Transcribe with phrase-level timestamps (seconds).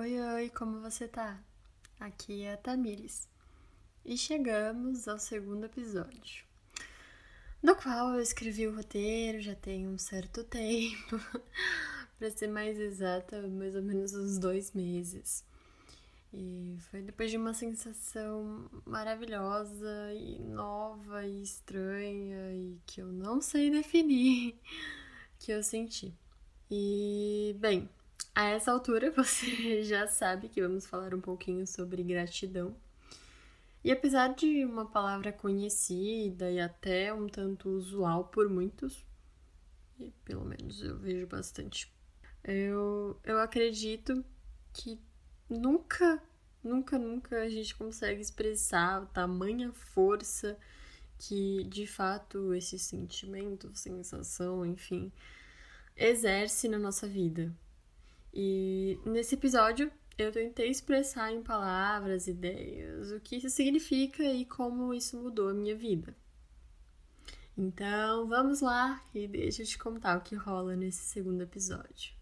[0.00, 1.42] Oi, oi, como você tá?
[1.98, 3.28] Aqui é a Tamires.
[4.04, 6.44] E chegamos ao segundo episódio,
[7.60, 11.18] do qual eu escrevi o roteiro já tem um certo tempo,
[12.16, 15.44] para ser mais exata, mais ou menos uns dois meses.
[16.32, 23.40] E foi depois de uma sensação maravilhosa e nova e estranha e que eu não
[23.40, 24.54] sei definir
[25.40, 26.14] que eu senti.
[26.70, 27.90] E, bem,
[28.38, 32.76] a essa altura você já sabe que vamos falar um pouquinho sobre gratidão.
[33.82, 39.04] E apesar de uma palavra conhecida e até um tanto usual por muitos,
[39.98, 41.92] e pelo menos eu vejo bastante,
[42.44, 44.24] eu, eu acredito
[44.72, 45.00] que
[45.50, 46.22] nunca,
[46.62, 50.56] nunca, nunca a gente consegue expressar a tamanha força
[51.18, 55.10] que de fato esse sentimento, sensação, enfim,
[55.96, 57.52] exerce na nossa vida.
[58.40, 64.94] E nesse episódio eu tentei expressar em palavras, ideias, o que isso significa e como
[64.94, 66.14] isso mudou a minha vida.
[67.56, 72.14] Então vamos lá e deixa eu te contar o que rola nesse segundo episódio.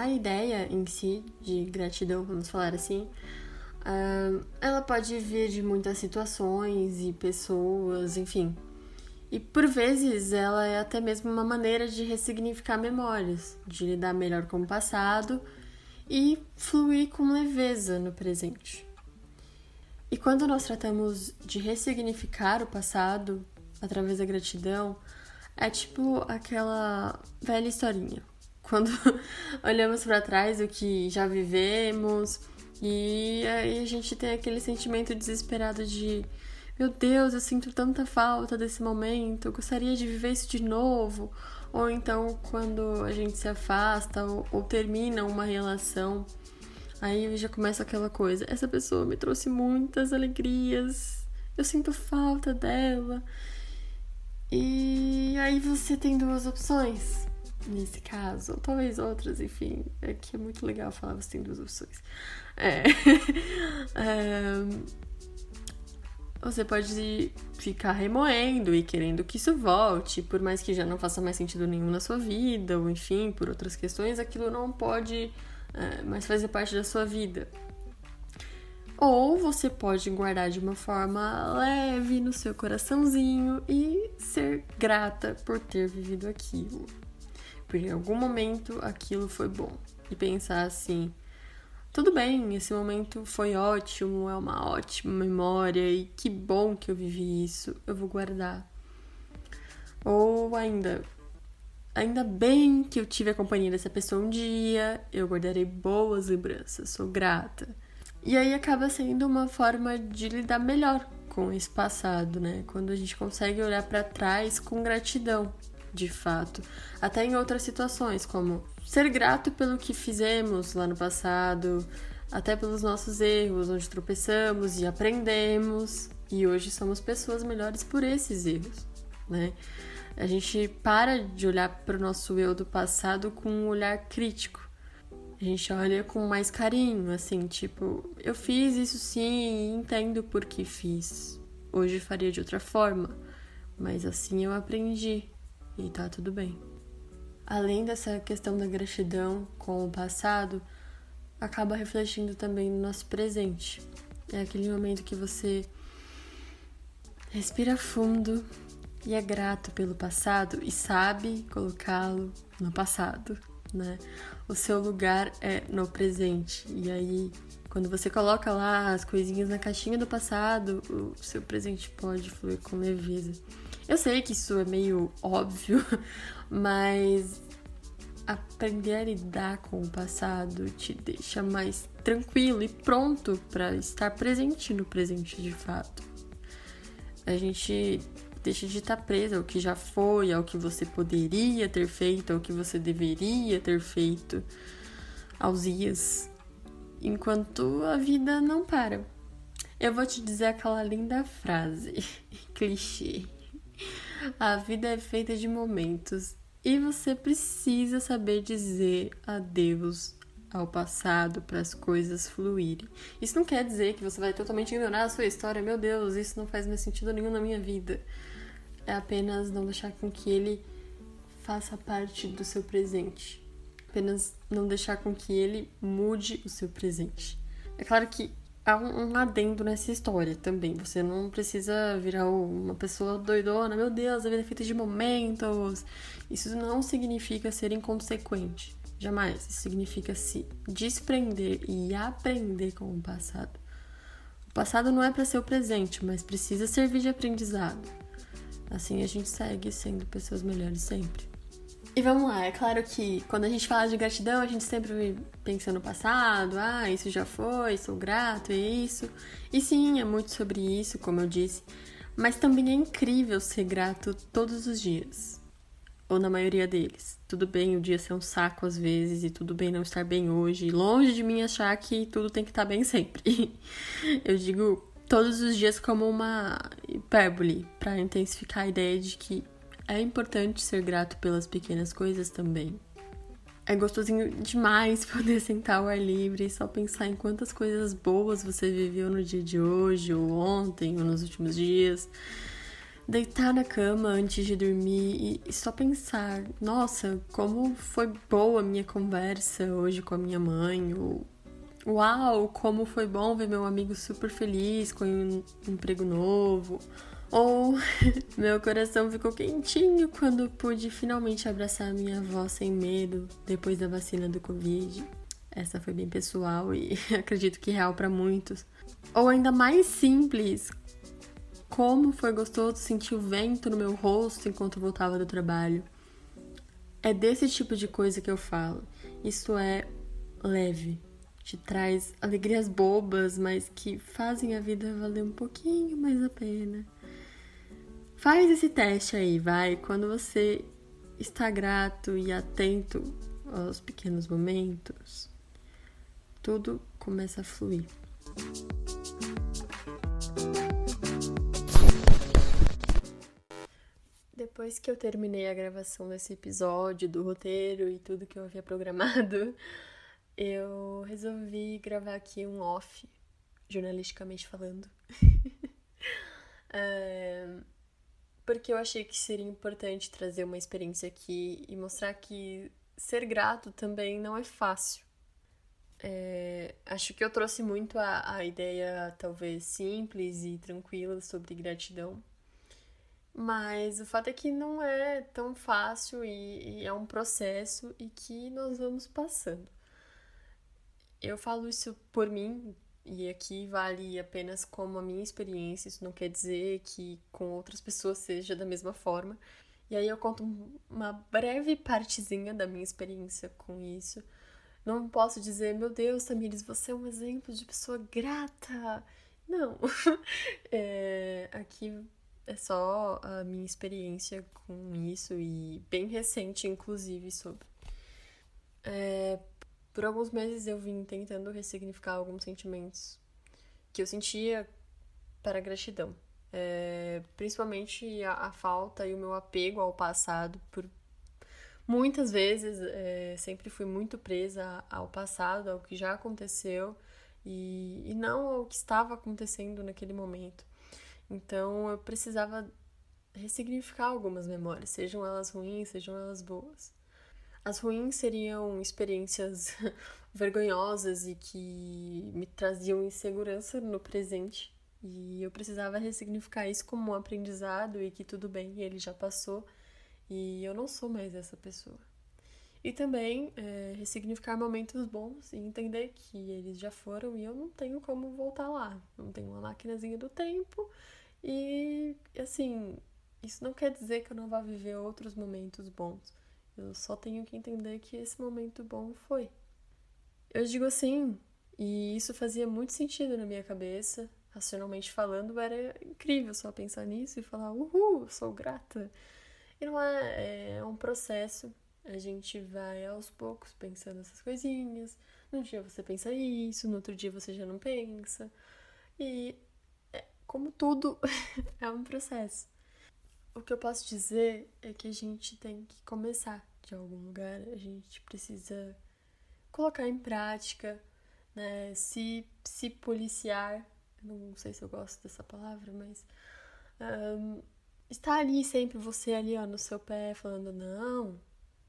[0.00, 3.08] A ideia em si de gratidão, vamos falar assim,
[4.60, 8.56] ela pode vir de muitas situações e pessoas, enfim.
[9.30, 14.46] E por vezes ela é até mesmo uma maneira de ressignificar memórias, de lidar melhor
[14.46, 15.40] com o passado
[16.08, 18.86] e fluir com leveza no presente.
[20.10, 23.46] E quando nós tratamos de ressignificar o passado
[23.80, 24.96] através da gratidão,
[25.56, 28.29] é tipo aquela velha historinha
[28.70, 28.88] quando
[29.64, 32.38] olhamos para trás o que já vivemos
[32.80, 36.24] e aí a gente tem aquele sentimento desesperado de
[36.78, 41.30] meu Deus, eu sinto tanta falta desse momento, eu gostaria de viver isso de novo.
[41.70, 46.24] Ou então quando a gente se afasta ou, ou termina uma relação,
[47.02, 53.22] aí já começa aquela coisa, essa pessoa me trouxe muitas alegrias, eu sinto falta dela.
[54.50, 57.29] E aí você tem duas opções
[57.68, 61.58] nesse caso, ou talvez outras, enfim, é que é muito legal falar você tem duas
[61.58, 62.02] opções.
[62.56, 62.84] É.
[66.42, 71.20] Você pode ficar remoendo e querendo que isso volte, por mais que já não faça
[71.20, 75.30] mais sentido nenhum na sua vida, ou enfim, por outras questões, aquilo não pode
[75.74, 77.46] é, mais fazer parte da sua vida.
[78.96, 85.58] Ou você pode guardar de uma forma leve no seu coraçãozinho e ser grata por
[85.58, 86.86] ter vivido aquilo
[87.76, 89.72] em algum momento aquilo foi bom.
[90.10, 91.12] E pensar assim:
[91.92, 96.94] tudo bem, esse momento foi ótimo, é uma ótima memória e que bom que eu
[96.94, 98.64] vivi isso, eu vou guardar.
[100.04, 101.02] Ou ainda,
[101.94, 106.90] ainda bem que eu tive a companhia dessa pessoa um dia, eu guardarei boas lembranças,
[106.90, 107.68] sou grata.
[108.22, 112.62] E aí acaba sendo uma forma de lidar melhor com esse passado, né?
[112.66, 115.52] Quando a gente consegue olhar para trás com gratidão
[115.92, 116.62] de fato,
[117.00, 121.86] até em outras situações, como ser grato pelo que fizemos lá no passado,
[122.30, 128.46] até pelos nossos erros, onde tropeçamos e aprendemos, e hoje somos pessoas melhores por esses
[128.46, 128.86] erros,
[129.28, 129.52] né?
[130.16, 134.68] A gente para de olhar para o nosso eu do passado com um olhar crítico.
[135.40, 140.64] A gente olha com mais carinho, assim, tipo, eu fiz isso sim entendo por que
[140.64, 141.40] fiz.
[141.72, 143.16] Hoje faria de outra forma,
[143.78, 145.30] mas assim eu aprendi
[145.86, 146.58] e tá tudo bem.
[147.46, 150.62] Além dessa questão da gratidão com o passado,
[151.40, 153.82] acaba refletindo também no nosso presente.
[154.32, 155.64] É aquele momento que você
[157.30, 158.44] respira fundo
[159.04, 163.36] e é grato pelo passado e sabe colocá-lo no passado,
[163.72, 163.98] né?
[164.46, 166.66] O seu lugar é no presente.
[166.68, 167.32] E aí,
[167.68, 172.58] quando você coloca lá as coisinhas na caixinha do passado, o seu presente pode fluir
[172.58, 173.32] com leveza.
[173.90, 175.84] Eu sei que isso é meio óbvio,
[176.48, 177.42] mas
[178.24, 184.72] aprender a lidar com o passado te deixa mais tranquilo e pronto para estar presente
[184.72, 186.04] no presente de fato.
[187.26, 188.00] A gente
[188.44, 192.38] deixa de estar presa ao que já foi, ao que você poderia ter feito, ao
[192.38, 194.40] que você deveria ter feito,
[195.36, 196.30] aos dias,
[197.02, 199.04] enquanto a vida não para.
[199.80, 202.04] Eu vou te dizer aquela linda frase,
[202.54, 203.39] clichê.
[204.38, 210.14] A vida é feita de momentos e você precisa saber dizer adeus
[210.52, 212.86] ao passado para as coisas fluírem.
[213.20, 216.38] Isso não quer dizer que você vai totalmente ignorar a sua história, meu Deus, isso
[216.38, 218.02] não faz mais sentido nenhum na minha vida.
[218.86, 220.62] É apenas não deixar com que ele
[221.42, 223.42] faça parte do seu presente.
[223.88, 227.40] Apenas não deixar com que ele mude o seu presente.
[227.78, 228.30] É claro que
[228.64, 230.74] há um adendo nessa história também.
[230.74, 235.84] Você não precisa virar uma pessoa doidona, meu Deus, a vida é feita de momentos.
[236.30, 238.76] Isso não significa ser inconsequente.
[238.98, 239.46] Jamais.
[239.48, 243.58] Isso significa se desprender e aprender com o passado.
[244.48, 247.88] O passado não é para ser o presente, mas precisa servir de aprendizado.
[248.70, 251.29] Assim a gente segue sendo pessoas melhores sempre.
[251.94, 255.16] E vamos lá, é claro que quando a gente fala de gratidão, a gente sempre
[255.42, 259.10] pensa no passado, ah, isso já foi, sou grato, é isso.
[259.52, 261.64] E sim, é muito sobre isso, como eu disse,
[262.16, 265.40] mas também é incrível ser grato todos os dias.
[266.08, 267.18] Ou na maioria deles.
[267.28, 270.30] Tudo bem o dia ser um saco às vezes, e tudo bem não estar bem
[270.30, 270.70] hoje.
[270.70, 273.52] Longe de mim achar que tudo tem que estar bem sempre.
[274.24, 276.56] eu digo todos os dias como uma
[276.88, 279.44] hipérbole, para intensificar a ideia de que
[279.90, 282.78] é importante ser grato pelas pequenas coisas também.
[283.66, 288.44] É gostosinho demais poder sentar ao ar livre e só pensar em quantas coisas boas
[288.44, 292.08] você viveu no dia de hoje, ou ontem, ou nos últimos dias.
[293.06, 298.84] Deitar na cama antes de dormir e só pensar: nossa, como foi boa a minha
[298.84, 301.26] conversa hoje com a minha mãe, ou
[301.86, 306.78] uau, como foi bom ver meu amigo super feliz com um emprego novo
[307.30, 307.74] ou
[308.36, 314.28] meu coração ficou quentinho quando pude finalmente abraçar minha avó sem medo depois da vacina
[314.28, 315.04] do Covid.
[315.50, 318.66] Essa foi bem pessoal e acredito que real para muitos.
[319.14, 320.70] Ou ainda mais simples,
[321.68, 325.82] como foi gostoso sentir o vento no meu rosto enquanto voltava do trabalho.
[327.02, 328.82] É desse tipo de coisa que eu falo.
[329.24, 329.86] Isso é
[330.42, 331.00] leve,
[331.50, 336.86] te traz alegrias bobas, mas que fazem a vida valer um pouquinho mais a pena.
[338.16, 339.74] Faz esse teste aí, vai.
[339.74, 340.64] Quando você
[341.18, 343.02] está grato e atento
[343.52, 345.28] aos pequenos momentos,
[346.40, 347.84] tudo começa a fluir.
[354.36, 358.62] Depois que eu terminei a gravação desse episódio, do roteiro e tudo que eu havia
[358.62, 359.52] programado,
[360.42, 363.08] eu resolvi gravar aqui um off,
[363.68, 364.90] jornalisticamente falando.
[366.72, 367.46] é
[368.50, 373.70] porque eu achei que seria importante trazer uma experiência aqui e mostrar que ser grato
[373.70, 375.04] também não é fácil.
[376.02, 382.20] É, acho que eu trouxe muito a, a ideia, talvez simples e tranquila, sobre gratidão.
[383.32, 388.08] Mas o fato é que não é tão fácil e, e é um processo e
[388.08, 389.68] que nós vamos passando.
[391.22, 392.74] Eu falo isso por mim,
[393.04, 397.80] e aqui vale apenas como a minha experiência, isso não quer dizer que com outras
[397.80, 399.36] pessoas seja da mesma forma.
[399.90, 400.44] E aí eu conto
[400.88, 404.22] uma breve partezinha da minha experiência com isso.
[404.84, 409.04] Não posso dizer, meu Deus, Tamires, você é um exemplo de pessoa grata.
[409.48, 409.76] Não.
[410.70, 411.92] é, aqui
[412.46, 417.66] é só a minha experiência com isso e bem recente, inclusive, sobre.
[418.84, 419.38] É,
[419.92, 423.18] por alguns meses eu vim tentando ressignificar alguns sentimentos
[423.92, 424.68] que eu sentia
[425.42, 426.14] para gratidão.
[426.52, 430.60] É, principalmente a, a, falta e o meu apego ao passado.
[430.70, 430.88] Por
[431.86, 436.96] muitas vezes é, sempre fui muito presa ao passado, ao que já aconteceu
[437.44, 440.64] e, e não ao que estava acontecendo naquele momento.
[441.28, 442.68] Então eu precisava
[443.32, 446.92] ressignificar algumas memórias, sejam elas ruins, sejam elas boas.
[447.64, 449.76] As ruins seriam experiências
[450.32, 454.74] vergonhosas e que me traziam insegurança no presente.
[455.02, 459.64] E eu precisava ressignificar isso como um aprendizado e que tudo bem, ele já passou
[460.28, 461.98] e eu não sou mais essa pessoa.
[462.82, 467.68] E também é, ressignificar momentos bons e entender que eles já foram e eu não
[467.68, 468.98] tenho como voltar lá.
[469.18, 470.90] Não tenho uma maquinazinha do tempo
[471.44, 472.96] e, assim,
[473.42, 476.39] isso não quer dizer que eu não vá viver outros momentos bons.
[476.76, 479.50] Eu só tenho que entender que esse momento bom foi.
[480.52, 481.38] Eu digo assim,
[481.78, 487.40] e isso fazia muito sentido na minha cabeça, racionalmente falando, era incrível só pensar nisso
[487.40, 489.10] e falar, uhul, sou grata.
[489.80, 491.72] E não é, é um processo,
[492.04, 495.16] a gente vai aos poucos pensando essas coisinhas.
[495.52, 498.50] Num dia você pensa isso, no outro dia você já não pensa.
[499.18, 499.54] E
[500.12, 501.18] é, como tudo,
[501.80, 502.68] é um processo.
[503.54, 507.60] O que eu posso dizer é que a gente tem que começar de algum lugar,
[507.72, 508.96] a gente precisa
[509.72, 511.02] colocar em prática,
[511.54, 511.94] né?
[511.94, 513.84] Se, se policiar,
[514.22, 516.24] não sei se eu gosto dessa palavra, mas
[517.00, 517.62] um,
[518.08, 521.40] está ali sempre você ali ó, no seu pé falando não,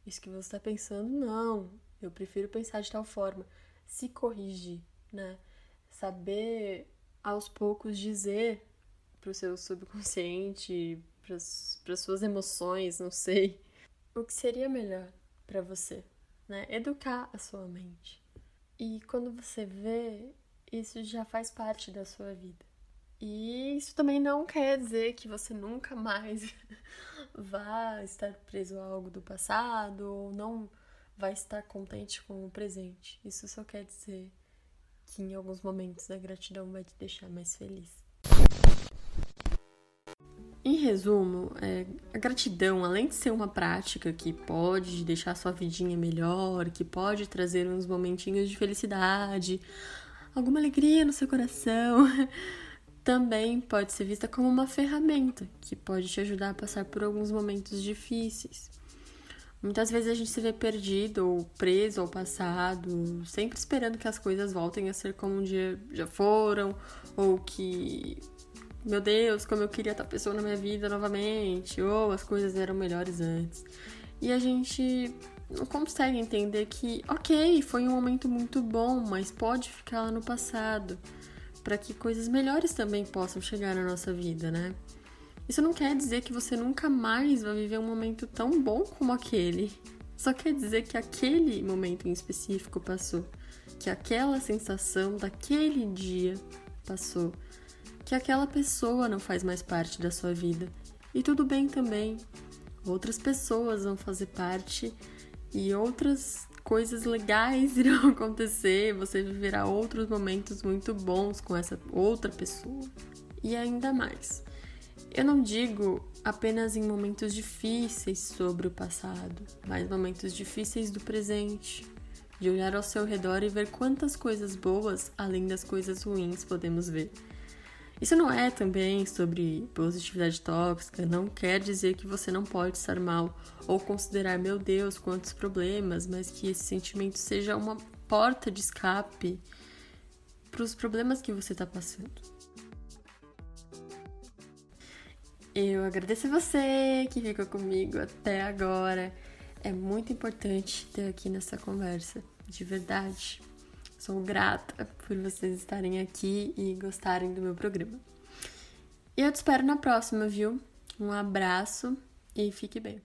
[0.06, 3.46] isso que você está pensando não, eu prefiro pensar de tal forma,
[3.86, 5.38] se corrigir, né?
[5.90, 6.88] Saber
[7.24, 8.66] aos poucos dizer
[9.20, 11.00] para o seu subconsciente,
[11.84, 13.60] para as suas emoções, não sei,
[14.14, 15.12] o que seria melhor
[15.48, 16.04] para você,
[16.48, 16.66] né?
[16.70, 18.22] Educar a sua mente.
[18.80, 20.34] E quando você vê,
[20.72, 22.66] isso já faz parte da sua vida.
[23.20, 26.54] E isso também não quer dizer que você nunca mais
[27.36, 30.70] vá estar preso a algo do passado ou não
[31.16, 33.22] vai estar contente com o presente.
[33.24, 34.32] Isso só quer dizer
[35.06, 38.01] que em alguns momentos a gratidão vai te deixar mais feliz.
[40.82, 46.72] Resumo, é, a gratidão, além de ser uma prática que pode deixar sua vidinha melhor,
[46.72, 49.62] que pode trazer uns momentinhos de felicidade,
[50.34, 52.08] alguma alegria no seu coração,
[53.04, 57.32] também pode ser vista como uma ferramenta que pode te ajudar a passar por alguns
[57.32, 58.72] momentos difíceis.
[59.62, 64.18] Muitas vezes a gente se vê perdido ou preso ao passado, sempre esperando que as
[64.18, 66.76] coisas voltem a ser como um dia já foram,
[67.16, 68.18] ou que
[68.84, 72.74] meu Deus, como eu queria estar pessoa na minha vida novamente, ou as coisas eram
[72.74, 73.64] melhores antes.
[74.22, 75.14] E a gente
[75.50, 80.22] não consegue entender que, ok, foi um momento muito bom, mas pode ficar lá no
[80.22, 80.98] passado,
[81.64, 84.74] para que coisas melhores também possam chegar na nossa vida, né?
[85.48, 89.12] Isso não quer dizer que você nunca mais vai viver um momento tão bom como
[89.12, 89.72] aquele.
[90.16, 93.26] Só quer dizer que aquele momento em específico passou,
[93.80, 96.36] que aquela sensação daquele dia
[96.86, 97.34] passou
[98.12, 100.68] que aquela pessoa não faz mais parte da sua vida.
[101.14, 102.18] E tudo bem também.
[102.86, 104.94] Outras pessoas vão fazer parte
[105.54, 108.94] e outras coisas legais irão acontecer.
[108.96, 112.82] Você viverá outros momentos muito bons com essa outra pessoa.
[113.42, 114.44] E ainda mais.
[115.10, 121.88] Eu não digo apenas em momentos difíceis sobre o passado, mas momentos difíceis do presente,
[122.42, 126.90] de olhar ao seu redor e ver quantas coisas boas, além das coisas ruins, podemos
[126.90, 127.10] ver.
[128.02, 133.00] Isso não é também sobre positividade tóxica, não quer dizer que você não pode estar
[133.00, 137.78] mal ou considerar, meu Deus, quantos problemas, mas que esse sentimento seja uma
[138.08, 139.40] porta de escape
[140.50, 142.10] para os problemas que você está passando.
[145.54, 149.14] Eu agradeço a você que ficou comigo até agora.
[149.64, 153.42] É muito importante ter aqui nessa conversa, de verdade.
[154.02, 158.00] Sou grata por vocês estarem aqui e gostarem do meu programa.
[159.16, 160.60] E eu te espero na próxima, viu?
[161.00, 161.96] Um abraço
[162.36, 163.00] e fique bem.